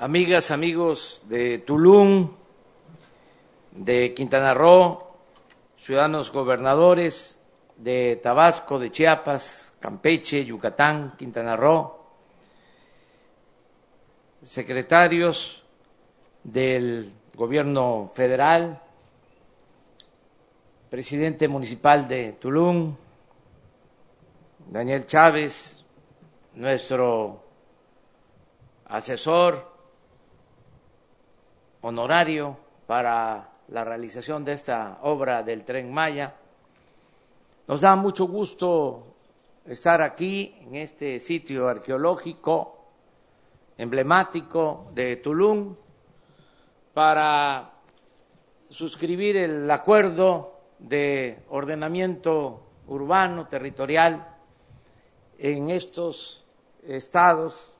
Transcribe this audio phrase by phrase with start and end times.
[0.00, 2.30] amigas, amigos de Tulum,
[3.70, 5.12] de Quintana Roo,
[5.76, 7.38] ciudadanos gobernadores
[7.76, 11.98] de Tabasco, de Chiapas, Campeche, Yucatán, Quintana Roo,
[14.42, 15.62] secretarios
[16.44, 18.80] del gobierno federal,
[20.88, 22.96] presidente municipal de Tulum,
[24.66, 25.84] Daniel Chávez,
[26.54, 27.44] nuestro
[28.86, 29.69] asesor
[31.82, 36.34] honorario para la realización de esta obra del tren Maya.
[37.68, 39.14] Nos da mucho gusto
[39.64, 42.76] estar aquí en este sitio arqueológico
[43.78, 45.76] emblemático de Tulum
[46.92, 47.70] para
[48.68, 54.36] suscribir el acuerdo de ordenamiento urbano territorial
[55.38, 56.44] en estos
[56.86, 57.76] estados,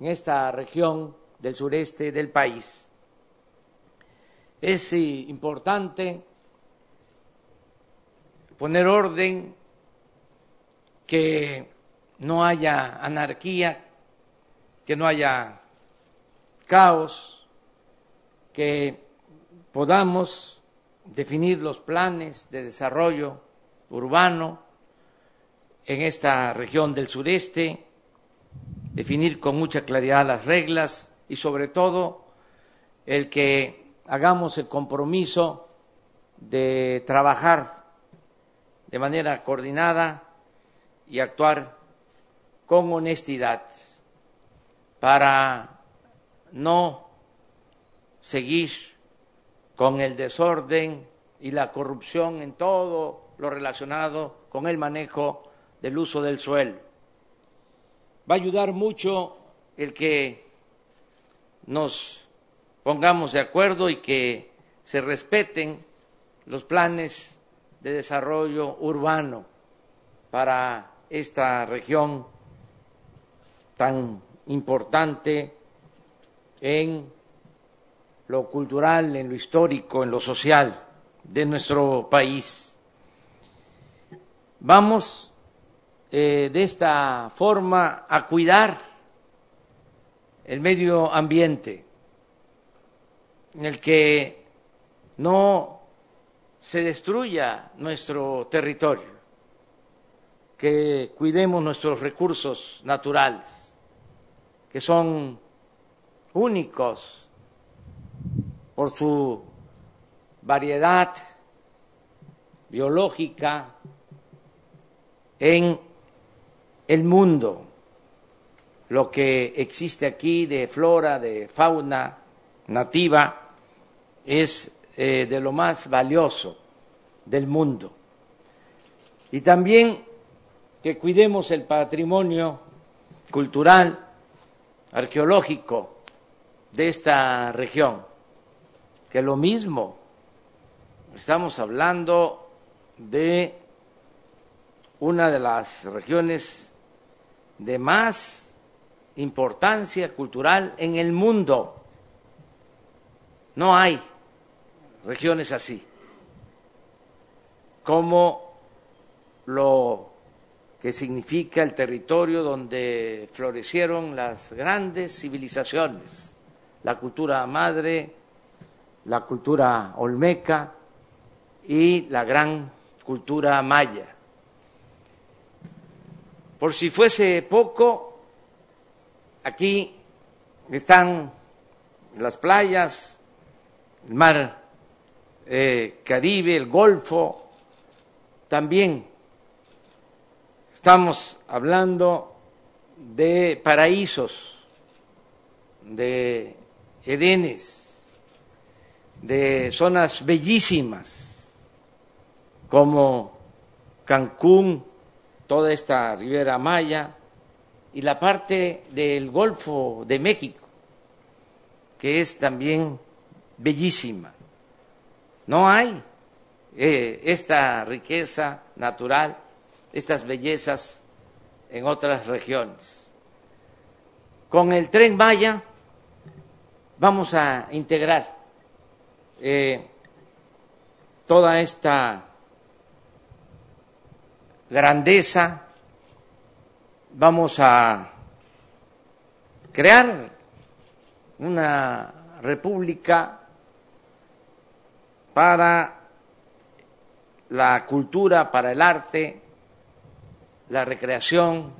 [0.00, 2.87] en esta región del sureste del país.
[4.60, 6.22] Es importante
[8.58, 9.54] poner orden,
[11.06, 11.66] que
[12.18, 13.86] no haya anarquía,
[14.84, 15.60] que no haya
[16.66, 17.46] caos,
[18.52, 19.00] que
[19.72, 20.60] podamos
[21.04, 23.40] definir los planes de desarrollo
[23.90, 24.62] urbano
[25.86, 27.86] en esta región del sureste,
[28.92, 32.26] definir con mucha claridad las reglas y sobre todo
[33.06, 33.77] el que
[34.08, 35.68] hagamos el compromiso
[36.38, 37.84] de trabajar
[38.86, 40.24] de manera coordinada
[41.06, 41.76] y actuar
[42.66, 43.62] con honestidad
[44.98, 45.80] para
[46.52, 47.08] no
[48.20, 48.70] seguir
[49.76, 51.06] con el desorden
[51.40, 55.50] y la corrupción en todo lo relacionado con el manejo
[55.80, 56.78] del uso del suelo.
[58.28, 59.36] Va a ayudar mucho
[59.76, 60.48] el que
[61.66, 62.27] nos
[62.88, 64.50] pongamos de acuerdo y que
[64.82, 65.84] se respeten
[66.46, 67.38] los planes
[67.82, 69.44] de desarrollo urbano
[70.30, 72.26] para esta región
[73.76, 75.54] tan importante
[76.62, 77.12] en
[78.28, 80.82] lo cultural, en lo histórico, en lo social
[81.24, 82.74] de nuestro país.
[84.60, 85.30] Vamos
[86.10, 88.78] eh, de esta forma a cuidar
[90.46, 91.84] el medio ambiente,
[93.58, 94.44] en el que
[95.16, 95.80] no
[96.60, 99.18] se destruya nuestro territorio,
[100.56, 103.76] que cuidemos nuestros recursos naturales,
[104.70, 105.40] que son
[106.34, 107.28] únicos
[108.76, 109.42] por su
[110.42, 111.12] variedad
[112.68, 113.74] biológica
[115.40, 115.80] en
[116.86, 117.66] el mundo,
[118.90, 122.18] lo que existe aquí de flora, de fauna
[122.68, 123.46] nativa,
[124.26, 126.58] es eh, de lo más valioso
[127.24, 127.92] del mundo.
[129.30, 130.04] Y también
[130.82, 132.60] que cuidemos el patrimonio
[133.30, 134.06] cultural,
[134.92, 135.98] arqueológico
[136.72, 138.04] de esta región,
[139.10, 139.96] que lo mismo,
[141.14, 142.50] estamos hablando
[142.96, 143.54] de
[145.00, 146.70] una de las regiones
[147.58, 148.54] de más
[149.16, 151.84] importancia cultural en el mundo.
[153.58, 154.00] No hay
[155.04, 155.84] regiones así,
[157.82, 158.52] como
[159.46, 160.10] lo
[160.80, 166.32] que significa el territorio donde florecieron las grandes civilizaciones,
[166.84, 168.14] la cultura madre,
[169.06, 170.74] la cultura olmeca
[171.66, 172.70] y la gran
[173.04, 174.06] cultura maya.
[176.60, 178.20] Por si fuese poco,
[179.42, 179.96] aquí
[180.70, 181.32] están
[182.18, 183.17] las playas,
[184.08, 184.62] el mar
[185.44, 187.50] eh, Caribe, el Golfo,
[188.48, 189.04] también
[190.72, 192.34] estamos hablando
[192.96, 194.64] de paraísos,
[195.82, 196.56] de
[197.04, 197.98] Edenes,
[199.20, 201.46] de zonas bellísimas
[202.70, 203.36] como
[204.06, 204.84] Cancún,
[205.46, 207.14] toda esta ribera maya
[207.92, 210.66] y la parte del Golfo de México,
[211.98, 212.98] que es también
[213.58, 214.32] bellísima.
[215.46, 216.02] No hay
[216.76, 219.36] eh, esta riqueza natural,
[219.92, 221.02] estas bellezas
[221.70, 223.12] en otras regiones.
[224.48, 225.62] Con el tren Maya
[226.98, 228.36] vamos a integrar
[229.40, 229.86] eh,
[231.26, 232.24] toda esta
[234.70, 235.62] grandeza,
[237.12, 238.10] vamos a
[239.72, 240.30] crear
[241.38, 243.37] una república
[245.38, 246.00] para
[247.50, 249.40] la cultura, para el arte,
[250.68, 251.70] la recreación,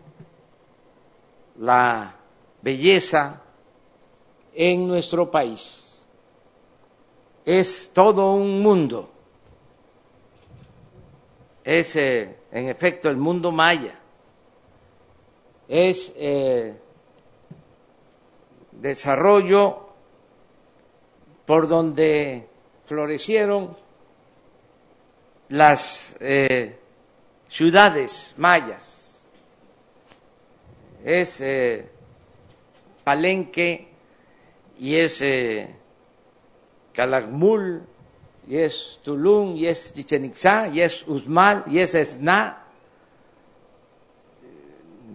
[1.56, 2.14] la
[2.62, 3.43] belleza
[4.55, 6.06] en nuestro país.
[7.44, 9.10] Es todo un mundo.
[11.64, 13.99] Es, eh, en efecto, el mundo maya.
[15.66, 16.78] Es eh,
[18.70, 19.88] desarrollo
[21.44, 22.49] por donde
[22.88, 23.76] florecieron
[25.50, 26.76] las eh,
[27.49, 29.23] ciudades mayas.
[31.05, 31.40] Es
[33.05, 33.88] Palenque
[34.79, 35.75] y es eh,
[36.93, 37.82] Calakmul,
[38.46, 42.64] y es Tulum, y es Chichen Itzá, y es Usmal, y es Esna.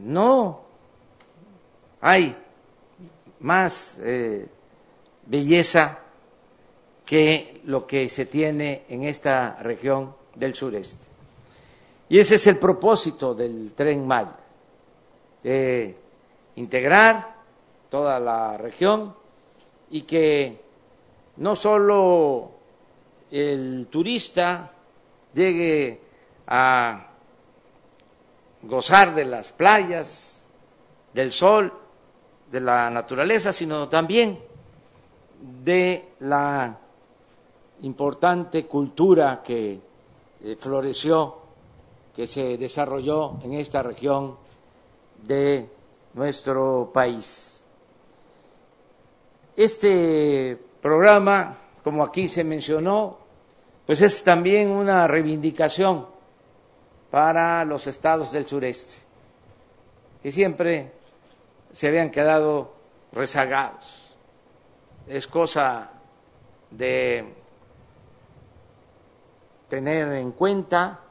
[0.04, 0.62] No,
[2.02, 2.36] hay
[3.40, 4.48] más eh,
[5.26, 6.03] belleza
[7.06, 11.06] que lo que se tiene en esta región del sureste.
[12.10, 14.38] Y ese es el propósito del tren Maya,
[16.56, 17.36] integrar
[17.90, 19.16] toda la región
[19.90, 20.62] y que
[21.38, 22.52] no solo
[23.32, 24.72] el turista
[25.34, 26.00] llegue
[26.48, 27.08] a
[28.62, 30.48] gozar de las playas,
[31.14, 31.74] del sol,
[32.52, 34.40] de la naturaleza, sino también
[35.64, 36.78] de la
[37.82, 39.80] importante cultura que
[40.44, 41.38] eh, floreció,
[42.16, 44.38] que se desarrolló en esta región
[45.22, 45.70] de
[46.14, 47.66] nuestro país.
[49.56, 53.18] Este programa, como aquí se mencionó,
[53.86, 56.08] pues es también una reivindicación
[57.12, 59.02] para los estados del sureste,
[60.22, 60.92] que siempre
[61.72, 62.74] se habían quedado
[63.12, 64.16] rezagados.
[65.08, 65.92] Es cosa
[66.72, 67.43] de
[69.70, 71.02] tener en cuenta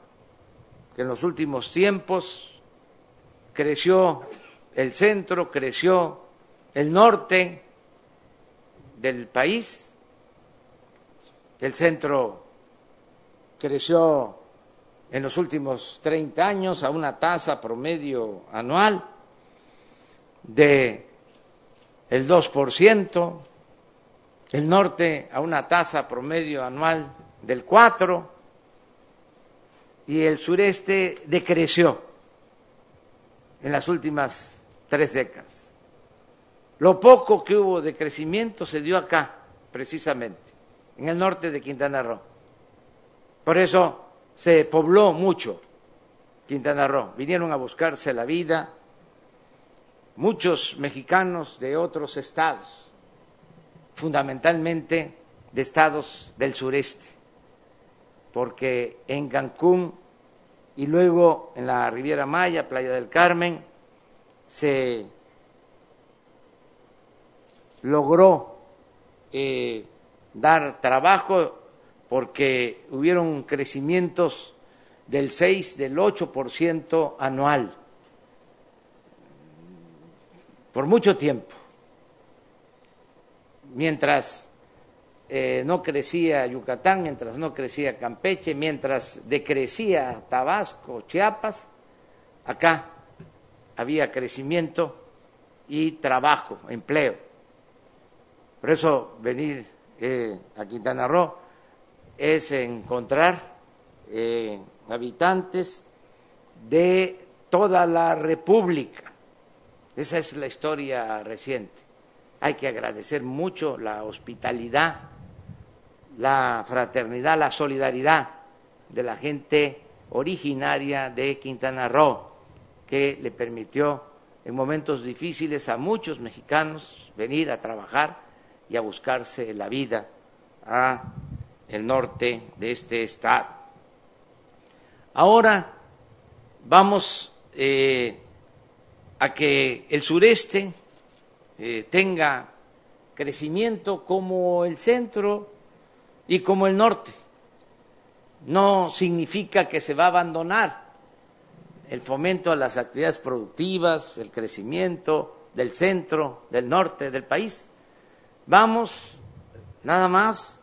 [0.95, 2.61] que en los últimos tiempos
[3.53, 4.23] creció
[4.75, 6.21] el centro, creció
[6.73, 7.63] el norte,
[9.03, 9.93] del país.
[11.59, 12.45] El centro
[13.59, 14.39] creció
[15.11, 19.03] en los últimos 30 años a una tasa promedio anual
[20.43, 21.05] de
[22.09, 23.39] el 2%,
[24.51, 28.32] el norte a una tasa promedio anual del 4%
[30.07, 32.01] y el sureste decreció
[33.61, 35.73] en las últimas tres décadas.
[36.79, 39.35] Lo poco que hubo de crecimiento se dio acá,
[39.71, 40.51] precisamente,
[40.97, 42.19] en el norte de Quintana Roo.
[43.43, 44.05] Por eso
[44.35, 45.61] se pobló mucho
[46.47, 47.13] Quintana Roo.
[47.15, 48.73] Vinieron a buscarse la vida
[50.15, 52.91] muchos mexicanos de otros estados,
[53.93, 55.17] fundamentalmente
[55.51, 57.07] de estados del sureste,
[58.33, 59.93] porque en Cancún
[60.75, 63.63] y luego en la Riviera Maya, Playa del Carmen,
[64.47, 65.05] se
[67.83, 68.57] logró
[69.31, 69.85] eh,
[70.33, 71.59] dar trabajo
[72.09, 74.53] porque hubieron crecimientos
[75.07, 77.75] del 6, del 8% anual
[80.73, 81.55] por mucho tiempo.
[83.75, 84.51] Mientras
[85.35, 91.67] eh, no crecía Yucatán, mientras no crecía Campeche, mientras decrecía Tabasco, Chiapas,
[92.45, 92.85] acá
[93.75, 94.95] había crecimiento
[95.69, 97.15] y trabajo, empleo.
[98.61, 99.65] Por eso venir
[99.99, 101.35] eh, a Quintana Roo
[102.15, 103.55] es encontrar
[104.11, 105.83] eh, habitantes
[106.69, 109.11] de toda la República.
[109.95, 111.81] Esa es la historia reciente.
[112.39, 115.09] Hay que agradecer mucho la hospitalidad,
[116.17, 118.29] la fraternidad, la solidaridad
[118.89, 122.31] de la gente originaria de Quintana Roo,
[122.85, 124.03] que le permitió
[124.45, 128.21] en momentos difíciles a muchos mexicanos venir a trabajar
[128.69, 130.07] y a buscarse la vida
[130.65, 131.03] a
[131.67, 133.47] el norte de este estado.
[135.15, 135.73] Ahora
[136.65, 138.19] vamos eh,
[139.19, 140.73] a que el sureste
[141.57, 142.49] eh, tenga
[143.13, 145.52] crecimiento como el centro
[146.27, 147.11] y como el norte.
[148.45, 150.83] No significa que se va a abandonar
[151.89, 157.65] el fomento a las actividades productivas, el crecimiento del centro, del norte del país,
[158.45, 159.17] Vamos
[159.83, 160.59] nada más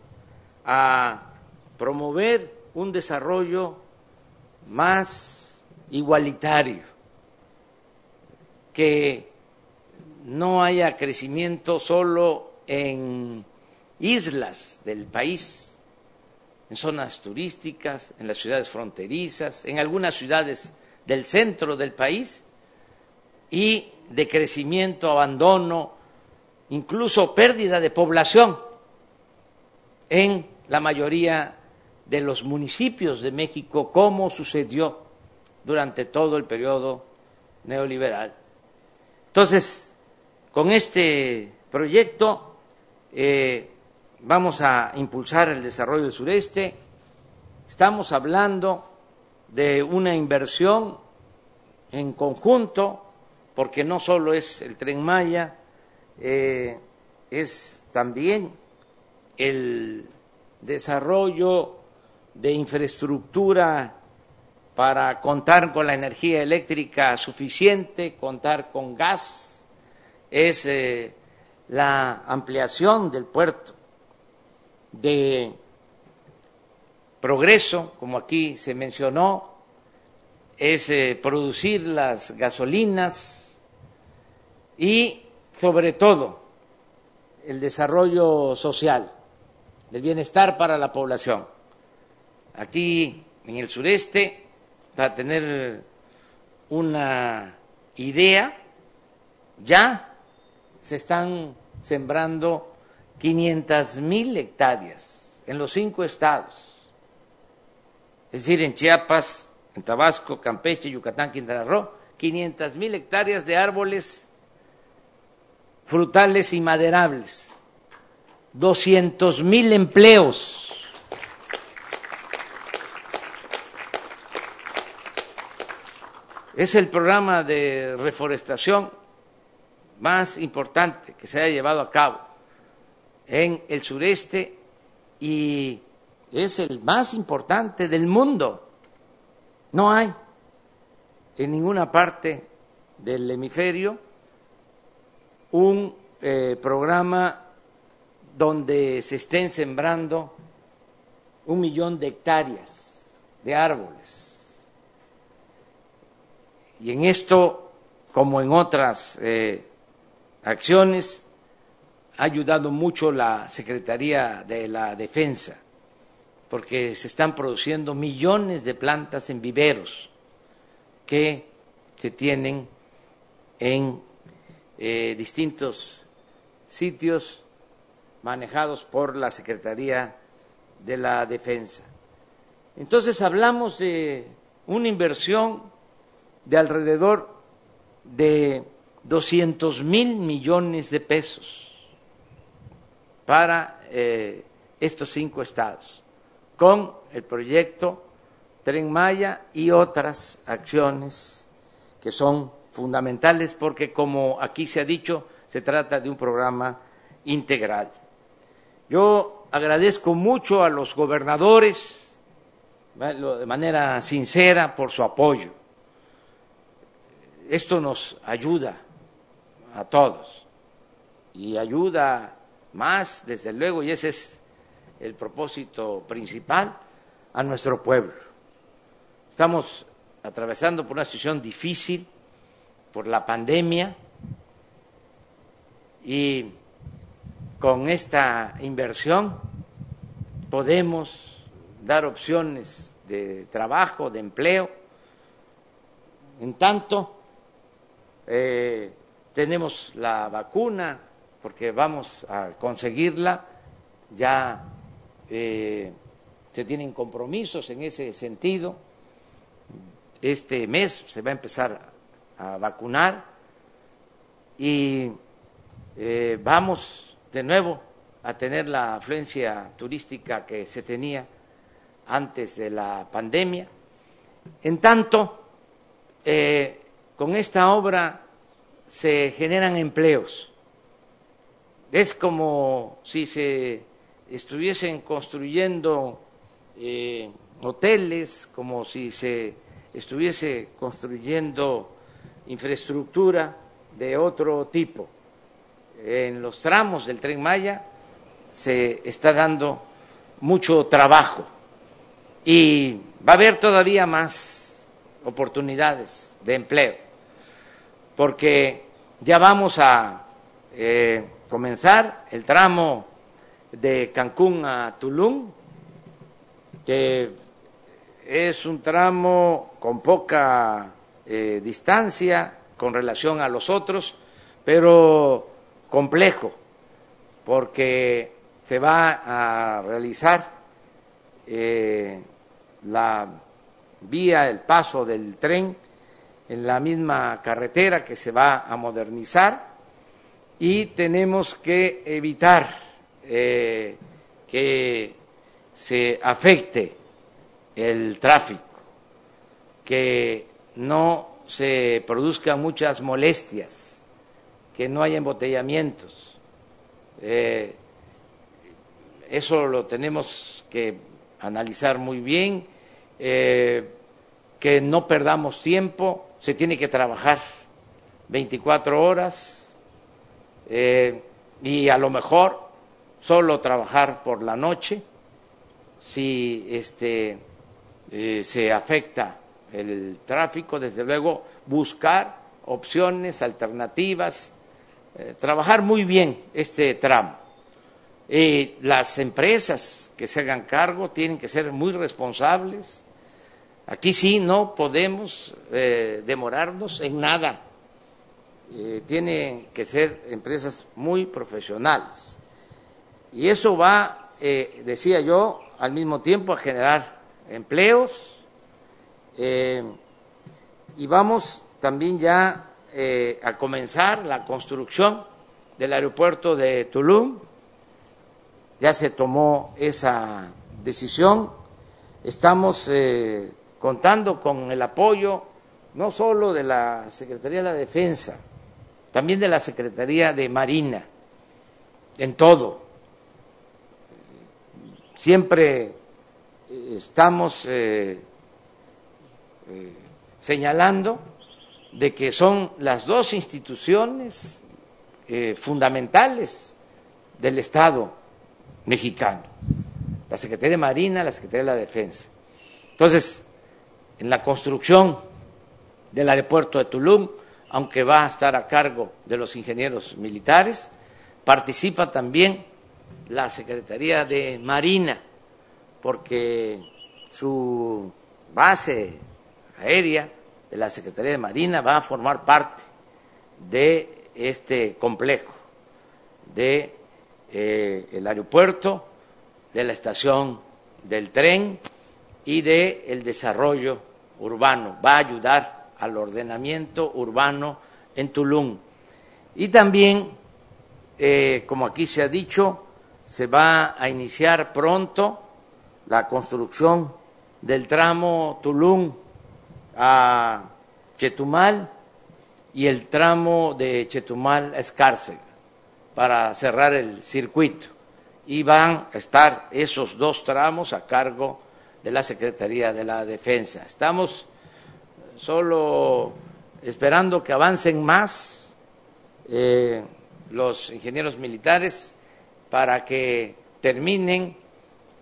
[0.67, 1.33] a
[1.79, 3.77] promover un desarrollo
[4.69, 6.83] más igualitario,
[8.75, 9.31] que
[10.25, 13.47] no haya crecimiento solo en
[14.01, 15.77] islas del país,
[16.69, 20.73] en zonas turísticas, en las ciudades fronterizas, en algunas ciudades
[21.07, 22.45] del centro del país
[23.51, 25.93] y de crecimiento, abandono,
[26.71, 28.59] incluso pérdida de población
[30.09, 31.57] en la mayoría
[32.07, 34.99] de los municipios de México, como sucedió
[35.65, 37.05] durante todo el periodo
[37.65, 38.35] neoliberal.
[39.27, 39.95] Entonces,
[40.53, 42.57] con este proyecto
[43.13, 43.71] eh,
[44.23, 46.75] vamos a impulsar el desarrollo del sureste.
[47.67, 48.85] Estamos hablando
[49.49, 50.99] de una inversión
[51.93, 53.05] en conjunto,
[53.55, 55.57] porque no solo es el tren Maya,
[56.19, 56.79] eh,
[57.31, 58.53] es también
[59.37, 60.09] el
[60.61, 61.77] desarrollo
[62.35, 63.97] de infraestructura
[64.75, 69.65] para contar con la energía eléctrica suficiente, contar con gas,
[70.31, 71.15] es eh,
[71.69, 73.80] la ampliación del puerto
[74.93, 75.53] de
[77.21, 79.51] progreso, como aquí se mencionó,
[80.57, 83.59] es eh, producir las gasolinas
[84.77, 85.23] y,
[85.59, 86.41] sobre todo,
[87.47, 89.13] el desarrollo social,
[89.93, 91.47] el bienestar para la población.
[92.55, 94.47] Aquí, en el sureste,
[94.97, 95.83] para tener
[96.69, 97.57] una
[97.97, 98.57] idea,
[99.65, 100.15] ya
[100.81, 102.70] se están sembrando
[103.21, 106.79] 500 mil hectáreas en los cinco estados.
[108.33, 114.27] Es decir, en Chiapas, en Tabasco, Campeche, Yucatán, Quintana Roo, 500 mil hectáreas de árboles
[115.85, 117.53] frutales y maderables,
[118.55, 120.67] 200 mil empleos.
[126.57, 128.91] Es el programa de reforestación
[129.99, 132.30] más importante que se haya llevado a cabo
[133.31, 134.59] en el sureste
[135.21, 135.81] y
[136.33, 138.69] es el más importante del mundo.
[139.71, 140.13] No hay
[141.39, 142.45] en ninguna parte
[142.99, 143.97] del hemisferio
[145.53, 147.47] un eh, programa
[148.37, 150.35] donde se estén sembrando
[151.47, 153.01] un millón de hectáreas
[153.45, 154.57] de árboles.
[156.81, 157.71] Y en esto,
[158.13, 159.65] como en otras eh,
[160.43, 161.25] acciones,
[162.21, 165.59] ha ayudado mucho la Secretaría de la Defensa,
[166.51, 170.11] porque se están produciendo millones de plantas en viveros
[171.07, 171.47] que
[171.97, 172.69] se tienen
[173.59, 174.03] en
[174.77, 176.03] eh, distintos
[176.67, 177.43] sitios
[178.23, 180.15] manejados por la Secretaría
[180.85, 181.87] de la Defensa.
[182.77, 184.27] Entonces hablamos de
[184.67, 185.63] una inversión
[186.45, 187.31] de alrededor
[188.05, 188.63] de
[189.05, 191.70] 200 mil millones de pesos
[193.31, 194.45] para eh,
[194.81, 196.03] estos cinco estados,
[196.57, 198.03] con el proyecto
[198.65, 201.47] Tren Maya y otras acciones
[202.01, 206.81] que son fundamentales porque, como aquí se ha dicho, se trata de un programa
[207.27, 207.93] integral.
[208.89, 212.09] Yo agradezco mucho a los gobernadores,
[212.97, 215.53] de manera sincera, por su apoyo.
[217.49, 218.77] Esto nos ayuda
[219.73, 220.45] a todos
[221.33, 222.39] y ayuda
[222.73, 224.41] más, desde luego, y ese es
[225.01, 226.77] el propósito principal,
[227.33, 228.13] a nuestro pueblo.
[229.31, 229.87] Estamos
[230.23, 232.07] atravesando por una situación difícil,
[232.93, 233.97] por la pandemia,
[236.05, 236.53] y
[237.59, 239.39] con esta inversión
[240.51, 241.45] podemos
[241.83, 244.71] dar opciones de trabajo, de empleo.
[246.41, 247.17] En tanto,
[248.27, 248.93] eh,
[249.33, 250.99] tenemos la vacuna,
[251.43, 253.45] porque vamos a conseguirla,
[254.15, 254.65] ya
[255.29, 255.93] eh,
[256.53, 258.77] se tienen compromisos en ese sentido.
[260.21, 261.81] Este mes se va a empezar
[262.39, 263.25] a vacunar
[264.59, 265.11] y
[265.97, 267.81] eh, vamos de nuevo
[268.23, 271.27] a tener la afluencia turística que se tenía
[272.07, 273.67] antes de la pandemia.
[274.63, 275.45] En tanto,
[276.25, 276.81] eh,
[277.17, 278.23] con esta obra
[278.87, 280.50] se generan empleos.
[281.93, 283.83] Es como si se
[284.31, 286.21] estuviesen construyendo
[286.79, 287.31] eh,
[287.63, 289.55] hoteles, como si se
[289.93, 291.97] estuviese construyendo
[292.47, 293.57] infraestructura
[293.99, 295.09] de otro tipo.
[296.05, 297.85] En los tramos del tren Maya
[298.53, 299.83] se está dando
[300.41, 301.45] mucho trabajo
[302.45, 304.87] y va a haber todavía más
[305.25, 307.11] oportunidades de empleo
[308.17, 308.85] porque
[309.21, 310.27] ya vamos a
[310.75, 313.07] eh, comenzar el tramo
[313.73, 315.51] de Cancún a Tulum,
[316.87, 317.31] que
[318.25, 320.87] es un tramo con poca
[321.27, 324.17] eh, distancia con relación a los otros,
[324.65, 325.49] pero
[325.91, 326.53] complejo,
[327.45, 328.33] porque
[328.67, 330.49] se va a realizar
[331.49, 332.23] eh,
[332.85, 333.27] la
[334.03, 335.77] vía, el paso del tren
[336.49, 339.70] en la misma carretera que se va a modernizar
[340.61, 342.79] y tenemos que evitar
[343.25, 343.97] eh,
[344.47, 345.15] que
[345.75, 346.93] se afecte
[347.75, 348.61] el tráfico,
[349.83, 354.03] que no se produzcan muchas molestias,
[354.77, 356.39] que no haya embotellamientos.
[357.23, 357.75] Eh,
[359.31, 360.95] eso lo tenemos que
[361.41, 362.67] analizar muy bien,
[363.19, 363.89] eh,
[364.59, 367.39] que no perdamos tiempo, se tiene que trabajar
[368.29, 369.60] 24 horas
[370.71, 371.23] eh,
[371.63, 372.71] y a lo mejor
[373.21, 375.03] solo trabajar por la noche
[376.01, 377.37] si este,
[378.11, 379.37] eh, se afecta
[379.73, 382.37] el tráfico, desde luego buscar
[382.67, 384.55] opciones alternativas,
[385.19, 387.37] eh, trabajar muy bien este tramo.
[388.83, 393.03] las empresas que se hagan cargo tienen que ser muy responsables.
[393.87, 397.61] Aquí sí no podemos eh, demorarnos en nada.
[399.07, 402.39] Tienen que ser empresas muy profesionales.
[403.33, 408.41] Y eso va, decía yo, al mismo tiempo a generar empleos
[409.37, 409.83] eh,
[410.97, 415.25] y vamos también ya eh, a comenzar la construcción
[415.79, 417.39] del aeropuerto de Tulum.
[418.81, 420.49] Ya se tomó esa
[420.83, 421.51] decisión.
[422.23, 425.45] Estamos eh, contando con el apoyo
[425.95, 428.41] no solo de la Secretaría de la Defensa,
[429.13, 431.05] también de la Secretaría de Marina,
[432.19, 432.91] en todo
[435.21, 438.19] Siempre eh, estamos eh,
[439.69, 439.93] eh,
[440.41, 441.19] señalando
[441.93, 444.63] de que son las dos instituciones
[445.57, 446.75] fundamentales
[447.39, 448.13] del Estado
[448.87, 449.43] mexicano,
[450.29, 452.29] la Secretaría de Marina, la Secretaría de la Defensa.
[452.91, 453.43] Entonces,
[454.19, 455.19] en la construcción
[456.11, 457.29] del aeropuerto de Tulum,
[457.71, 460.91] aunque va a estar a cargo de los ingenieros militares,
[461.45, 462.65] participa también
[463.29, 465.21] la Secretaría de Marina,
[466.03, 466.83] porque
[467.31, 468.13] su
[468.53, 469.15] base
[469.79, 470.29] aérea
[470.71, 472.83] de la Secretaría de Marina va a formar parte
[473.71, 475.53] de este complejo,
[476.55, 476.95] de
[477.53, 479.07] eh, el aeropuerto,
[479.73, 480.61] de la estación
[481.05, 481.79] del tren
[482.45, 484.01] y de el desarrollo
[484.41, 484.99] urbano.
[485.05, 487.79] Va a ayudar al ordenamiento urbano
[488.17, 488.79] en Tulum.
[489.55, 490.31] Y también,
[491.19, 492.85] eh, como aquí se ha dicho,
[493.25, 495.41] se va a iniciar pronto
[496.07, 497.13] la construcción
[497.61, 499.13] del tramo Tulum
[499.97, 500.63] a
[501.19, 501.91] Chetumal
[502.73, 505.41] y el tramo de Chetumal a Escárcega
[506.15, 507.87] para cerrar el circuito.
[508.47, 511.61] Y van a estar esos dos tramos a cargo
[512.03, 513.85] de la Secretaría de la Defensa.
[513.87, 514.47] Estamos
[515.41, 516.35] solo
[516.83, 518.77] esperando que avancen más
[519.49, 520.05] eh,
[520.51, 522.15] los ingenieros militares
[522.69, 524.55] para que terminen,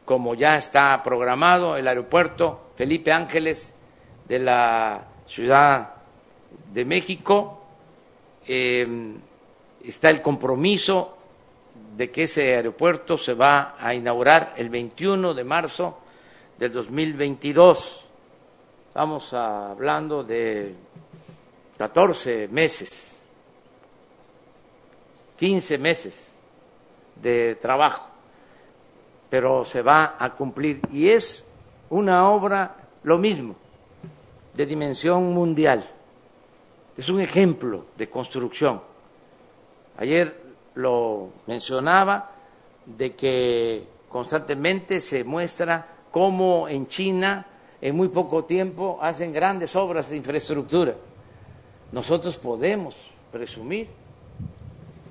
[0.05, 3.75] como ya está programado, el aeropuerto Felipe Ángeles
[4.27, 5.95] de la Ciudad
[6.73, 7.63] de México.
[8.45, 9.21] Em,
[9.85, 11.17] está el compromiso
[11.97, 15.99] de que ese aeropuerto se va a inaugurar el 21 de marzo
[16.59, 18.08] del 2022.
[18.99, 20.75] Estamos hablando de
[21.77, 23.17] 14 meses,
[25.37, 26.33] 15 meses
[27.15, 28.09] de trabajo,
[29.31, 30.81] pero se va a cumplir.
[30.91, 31.49] Y es
[31.91, 33.55] una obra lo mismo,
[34.53, 35.85] de dimensión mundial.
[36.97, 38.83] Es un ejemplo de construcción.
[39.97, 40.43] Ayer
[40.75, 42.33] lo mencionaba
[42.85, 47.47] de que constantemente se muestra cómo en China
[47.81, 50.95] en muy poco tiempo hacen grandes obras de infraestructura.
[51.93, 53.89] Nosotros podemos presumir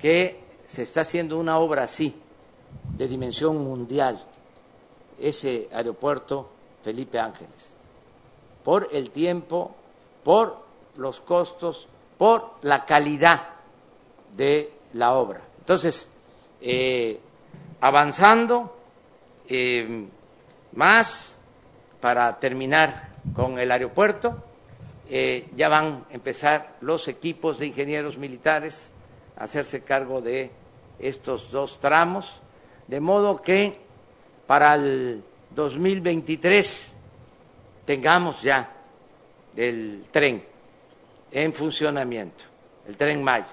[0.00, 2.14] que se está haciendo una obra así,
[2.96, 4.22] de dimensión mundial,
[5.18, 6.48] ese aeropuerto
[6.84, 7.74] Felipe Ángeles,
[8.62, 9.74] por el tiempo,
[10.22, 10.58] por
[10.96, 13.48] los costos, por la calidad
[14.36, 15.40] de la obra.
[15.58, 16.10] Entonces,
[16.60, 17.18] eh,
[17.80, 18.76] avanzando
[19.48, 20.06] eh,
[20.72, 21.37] más
[22.00, 24.44] para terminar con el aeropuerto,
[25.08, 28.92] eh, ya van a empezar los equipos de ingenieros militares
[29.36, 30.50] hacerse cargo de
[30.98, 32.40] estos dos tramos,
[32.86, 33.78] de modo que
[34.46, 35.22] para el
[35.54, 36.94] 2023
[37.84, 38.72] tengamos ya
[39.56, 40.44] el tren
[41.30, 42.44] en funcionamiento,
[42.86, 43.46] el tren Maya,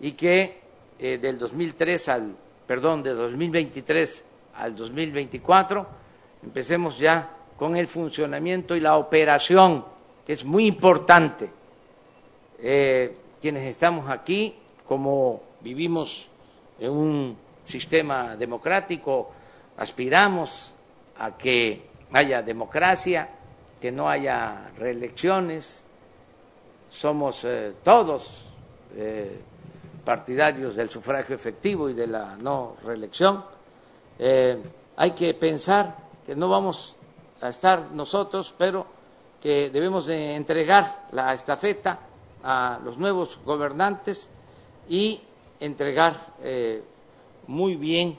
[0.00, 0.60] y que
[0.98, 4.24] eh, del 2003 al, perdón, de 2023
[4.56, 5.86] al 2024
[6.42, 9.84] empecemos ya con el funcionamiento y la operación,
[10.26, 11.50] que es muy importante.
[12.58, 14.54] Eh, quienes estamos aquí,
[14.86, 16.26] como vivimos
[16.78, 19.30] en un sistema democrático,
[19.76, 20.72] aspiramos
[21.18, 23.28] a que haya democracia,
[23.80, 25.84] que no haya reelecciones,
[26.90, 28.46] somos eh, todos
[28.94, 29.38] eh,
[30.04, 33.44] partidarios del sufragio efectivo y de la no reelección.
[34.96, 36.96] hay que pensar que no vamos
[37.40, 38.86] a estar nosotros, pero
[39.40, 41.98] que debemos de entregar la estafeta
[42.42, 44.30] a los nuevos gobernantes
[44.88, 45.20] y
[45.60, 46.82] entregar eh,
[47.46, 48.18] muy bien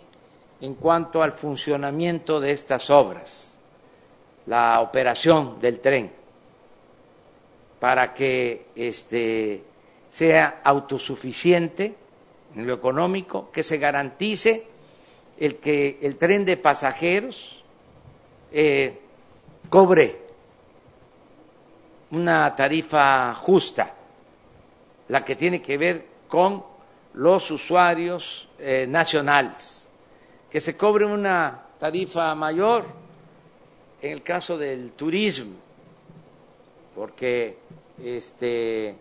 [0.61, 3.57] en cuanto al funcionamiento de estas obras,
[4.45, 6.11] la operación del tren,
[7.79, 9.63] para que este,
[10.09, 11.95] sea autosuficiente
[12.55, 14.67] en lo económico, que se garantice
[15.37, 17.63] el que el tren de pasajeros
[18.51, 18.99] eh,
[19.69, 20.27] cobre
[22.11, 23.93] una tarifa justa,
[25.09, 26.63] la que tiene que ver con
[27.13, 29.87] los usuarios eh, nacionales,
[30.49, 32.85] que se cobre una tarifa mayor
[34.01, 35.55] en el caso del turismo,
[36.95, 37.57] porque
[38.03, 38.95] este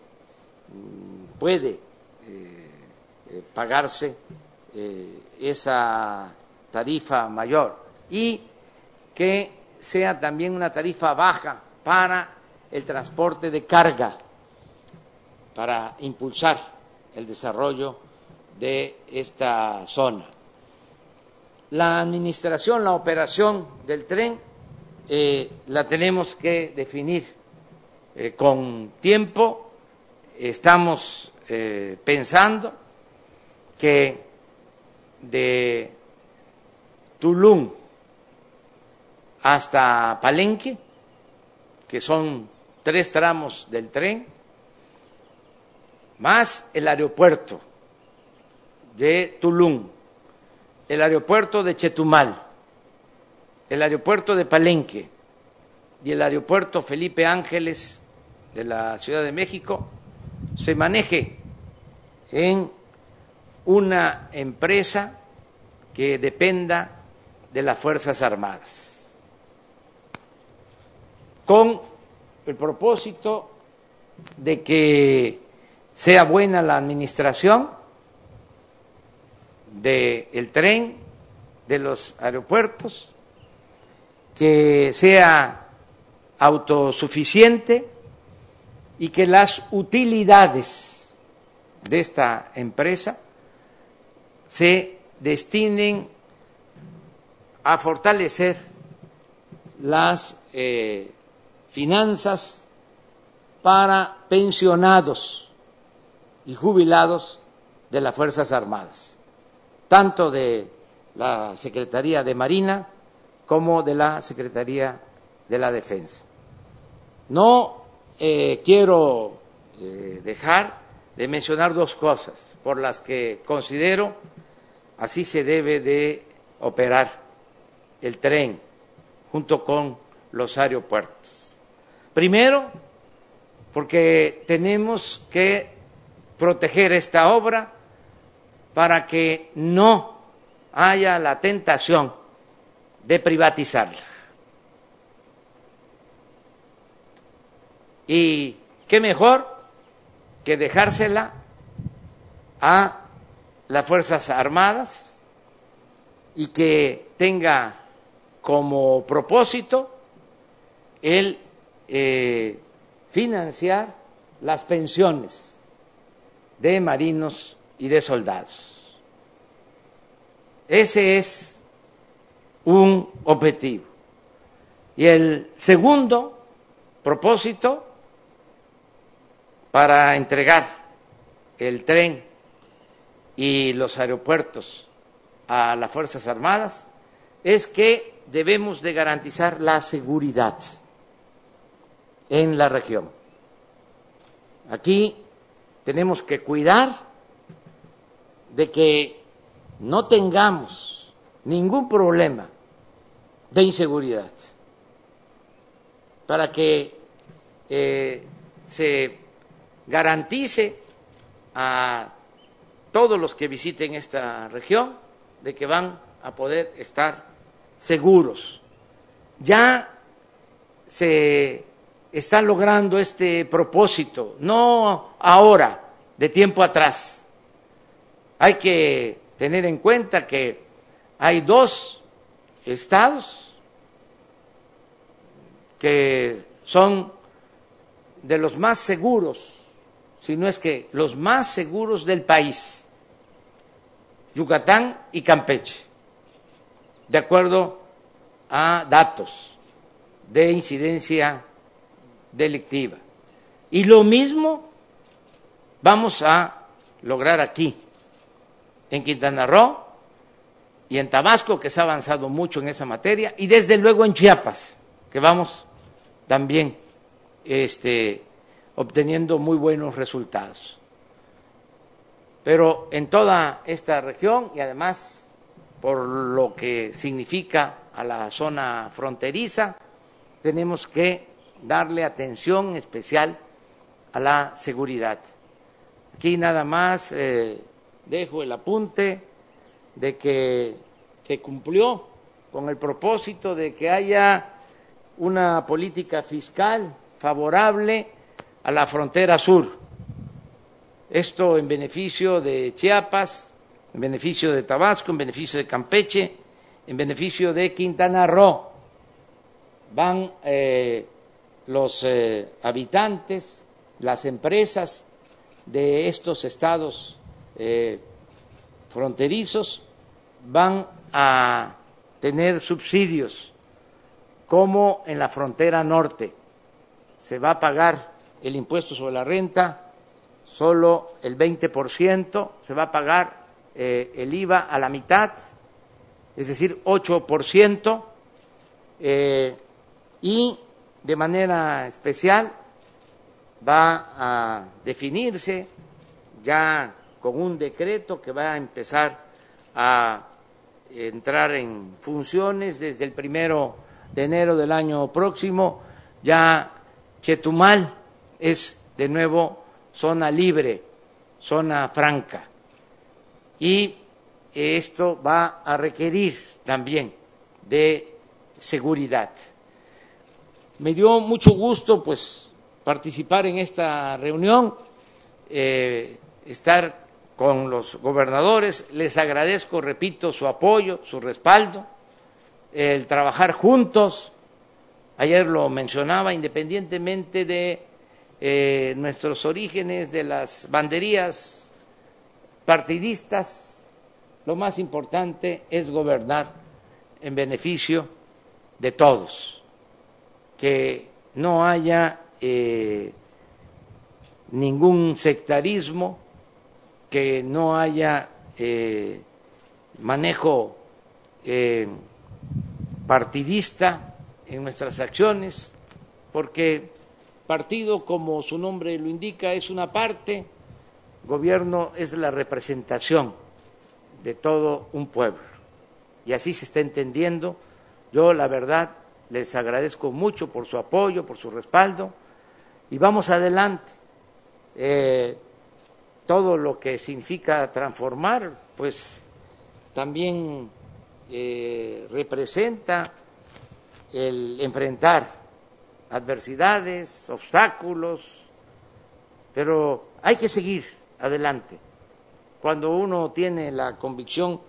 [0.67, 1.79] mm, puede
[2.27, 4.17] eh, pagarse
[5.39, 6.31] esa
[6.71, 7.75] tarifa mayor.
[8.09, 8.41] Y
[9.15, 12.29] que sea también una tarifa baja para
[12.71, 14.17] el transporte de carga,
[15.55, 16.57] para impulsar
[17.15, 17.97] el desarrollo
[18.59, 20.25] de esta zona.
[21.71, 24.39] La administración, la operación del tren,
[25.09, 27.25] eh, la tenemos que definir
[28.15, 29.71] eh, con tiempo.
[30.37, 32.73] Estamos eh, pensando
[33.77, 34.25] que
[35.21, 35.91] de
[37.19, 37.71] Tulum
[39.47, 40.75] hasta Palenque,
[41.87, 42.49] que son
[42.83, 44.25] tres tramos del tren,
[46.19, 47.61] más el aeropuerto
[48.97, 49.87] de Tulum,
[50.89, 52.43] el aeropuerto de Chetumal,
[53.69, 55.07] el aeropuerto de Palenque
[56.03, 58.03] y el aeropuerto Felipe Ángeles
[58.53, 59.87] de la Ciudad de México
[60.57, 61.37] se maneje
[62.33, 62.69] en
[63.63, 65.21] una empresa
[65.93, 66.91] que dependa
[67.53, 68.96] de las Fuerzas Armadas
[71.47, 71.79] con
[72.45, 73.49] el propósito
[74.35, 75.39] de que
[75.95, 77.69] sea buena la administración
[79.71, 80.97] del tren,
[81.67, 83.09] de los aeropuertos,
[84.35, 85.67] que sea
[86.37, 87.87] autosuficiente
[88.99, 91.07] y que las utilidades
[91.89, 93.19] de esta empresa
[94.47, 96.09] se destinen
[97.63, 98.57] a fortalecer
[99.79, 101.11] las eh,
[101.77, 102.65] finanzas
[103.61, 105.47] para pensionados
[106.47, 107.39] y jubilados
[107.91, 109.19] de las Fuerzas Armadas,
[109.87, 110.71] tanto de
[111.13, 112.87] la Secretaría de Marina
[113.45, 114.99] como de la Secretaría
[115.47, 116.25] de la Defensa.
[117.29, 117.83] No
[118.17, 119.37] eh, quiero
[119.79, 120.79] eh, dejar
[121.15, 124.15] de mencionar dos cosas por las que considero
[124.97, 126.25] así se debe de
[126.59, 127.21] operar
[128.01, 128.59] el tren
[129.31, 129.95] junto con
[130.31, 131.36] los aeropuertos.
[132.17, 132.71] Primero,
[133.71, 135.69] porque tenemos que
[136.35, 137.71] proteger esta obra
[138.73, 140.17] para que no
[140.73, 142.11] haya la tentación
[143.03, 143.99] de privatizarla.
[148.07, 148.55] Y
[148.87, 149.55] qué mejor
[150.43, 151.33] que dejársela
[152.59, 153.01] a
[153.67, 155.21] las Fuerzas Armadas
[156.33, 157.75] y que tenga
[158.41, 159.95] como propósito
[161.03, 161.41] el
[161.87, 162.59] eh,
[163.09, 163.95] financiar
[164.41, 165.59] las pensiones
[166.59, 168.97] de marinos y de soldados.
[170.67, 171.57] Ese es
[172.65, 173.85] un objetivo.
[174.95, 176.37] Y el segundo
[177.03, 177.85] propósito
[179.71, 180.67] para entregar
[181.57, 182.23] el tren
[183.35, 184.89] y los aeropuertos
[185.47, 186.87] a las Fuerzas Armadas
[187.43, 190.57] es que debemos de garantizar la seguridad
[192.29, 193.09] en la región.
[194.69, 195.15] Aquí
[195.83, 196.95] tenemos que cuidar
[198.53, 199.21] de que
[199.79, 201.13] no tengamos
[201.45, 202.49] ningún problema
[203.51, 204.31] de inseguridad,
[206.25, 206.97] para que
[207.69, 208.23] eh,
[208.69, 209.17] se
[209.87, 210.79] garantice
[211.55, 212.13] a
[212.91, 214.97] todos los que visiten esta región
[215.41, 217.25] de que van a poder estar
[217.77, 218.61] seguros.
[219.39, 219.97] Ya
[220.87, 221.63] se
[222.11, 225.83] está logrando este propósito, no ahora,
[226.17, 227.25] de tiempo atrás.
[228.39, 230.63] Hay que tener en cuenta que
[231.19, 232.01] hay dos
[232.65, 233.53] estados
[235.79, 237.11] que son
[238.23, 239.53] de los más seguros,
[240.19, 242.87] si no es que los más seguros del país,
[244.33, 245.83] Yucatán y Campeche,
[247.07, 247.79] de acuerdo
[248.49, 249.57] a datos
[250.29, 251.43] de incidencia
[252.37, 252.97] delictiva.
[253.71, 254.69] Y lo mismo
[255.81, 256.67] vamos a
[257.01, 257.75] lograr aquí,
[258.89, 259.77] en Quintana Roo
[260.87, 264.13] y en Tabasco, que se ha avanzado mucho en esa materia, y desde luego en
[264.13, 264.79] Chiapas,
[265.11, 265.65] que vamos
[266.27, 266.77] también
[267.43, 268.23] este,
[268.75, 270.77] obteniendo muy buenos resultados.
[272.43, 275.27] Pero en toda esta región y además
[275.81, 279.75] por lo que significa a la zona fronteriza,
[280.41, 281.26] tenemos que
[281.61, 283.37] darle atención especial
[284.13, 285.19] a la seguridad.
[286.15, 287.59] Aquí nada más eh,
[288.05, 289.21] dejo el apunte
[289.95, 290.75] de que
[291.27, 292.07] se cumplió
[292.51, 294.53] con el propósito de que haya
[295.17, 298.07] una política fiscal favorable
[298.63, 299.67] a la frontera sur.
[301.09, 303.53] Esto en beneficio de Chiapas,
[303.93, 306.35] en beneficio de Tabasco, en beneficio de Campeche,
[306.85, 308.71] en beneficio de Quintana Roo.
[309.93, 311.05] Van eh,
[311.67, 313.63] los eh, habitantes,
[313.99, 315.05] las empresas
[315.65, 317.17] de estos estados
[317.57, 317.99] eh,
[318.89, 319.81] fronterizos
[320.45, 321.75] van a
[322.19, 323.51] tener subsidios
[324.47, 326.33] como en la frontera norte.
[327.17, 329.91] Se va a pagar el impuesto sobre la renta,
[330.45, 335.31] solo el 20%, se va a pagar eh, el IVA a la mitad,
[336.35, 338.03] es decir, 8%,
[338.99, 339.55] eh,
[340.21, 340.57] y
[341.07, 342.51] de manera especial
[343.65, 345.65] va a definirse
[346.43, 349.17] ya con un decreto que va a empezar
[349.73, 350.27] a
[350.91, 353.77] entrar en funciones desde el primero
[354.11, 355.81] de enero del año próximo,
[356.21, 356.71] ya
[357.21, 357.93] Chetumal
[358.37, 360.83] es de nuevo zona libre,
[361.39, 362.43] zona franca.
[363.59, 363.95] Y
[364.53, 367.13] esto va a requerir también
[367.65, 368.13] de
[368.59, 369.29] seguridad.
[370.79, 372.51] Me dio mucho gusto pues
[372.83, 374.75] participar en esta reunión,
[375.49, 378.89] eh, estar con los gobernadores.
[378.93, 381.85] Les agradezco, repito, su apoyo, su respaldo,
[382.73, 384.31] el trabajar juntos
[385.17, 387.81] ayer lo mencionaba, independientemente de
[388.39, 391.71] eh, nuestros orígenes, de las banderías
[392.65, 393.75] partidistas,
[394.45, 396.51] lo más importante es gobernar
[397.21, 398.07] en beneficio
[398.79, 399.63] de todos,
[400.57, 403.13] que no haya eh,
[404.51, 406.19] ningún sectarismo,
[407.09, 409.21] que no haya eh,
[409.99, 410.75] manejo
[413.07, 414.15] partidista
[414.47, 415.73] en nuestras acciones,
[416.33, 416.89] porque
[417.47, 420.45] partido, como su nombre lo indica, es una parte,
[421.25, 423.33] gobierno es la representación
[424.23, 425.39] de todo un pueblo.
[426.25, 427.55] Y así se está entendiendo.
[428.11, 428.91] Yo, la verdad,
[429.29, 432.11] les agradezco mucho por su apoyo, por su respaldo,
[432.89, 433.91] y vamos adelante.
[434.75, 435.37] Eh,
[436.25, 439.21] todo lo que significa transformar, pues
[439.93, 440.69] también
[441.29, 443.11] eh, representa
[444.13, 445.27] el enfrentar
[446.09, 448.45] adversidades, obstáculos,
[449.53, 450.85] pero hay que seguir
[451.19, 451.77] adelante.
[452.61, 454.61] Cuando uno tiene la convicción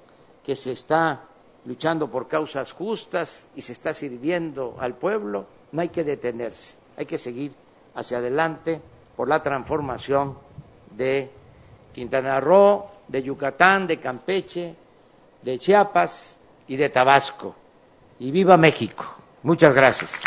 [0.43, 1.28] que se está
[1.69, 7.05] luchando por causas justas y se está sirviendo al pueblo, no hay que detenerse, hay
[7.05, 7.53] que seguir
[7.95, 8.81] hacia adelante
[9.15, 10.39] por la transformación
[10.97, 11.31] de
[11.93, 14.75] Quintana Roo, de Yucatán, de Campeche,
[15.43, 17.55] de Chiapas y de Tabasco.
[18.19, 19.05] Y viva México.
[19.43, 20.19] Muchas gracias.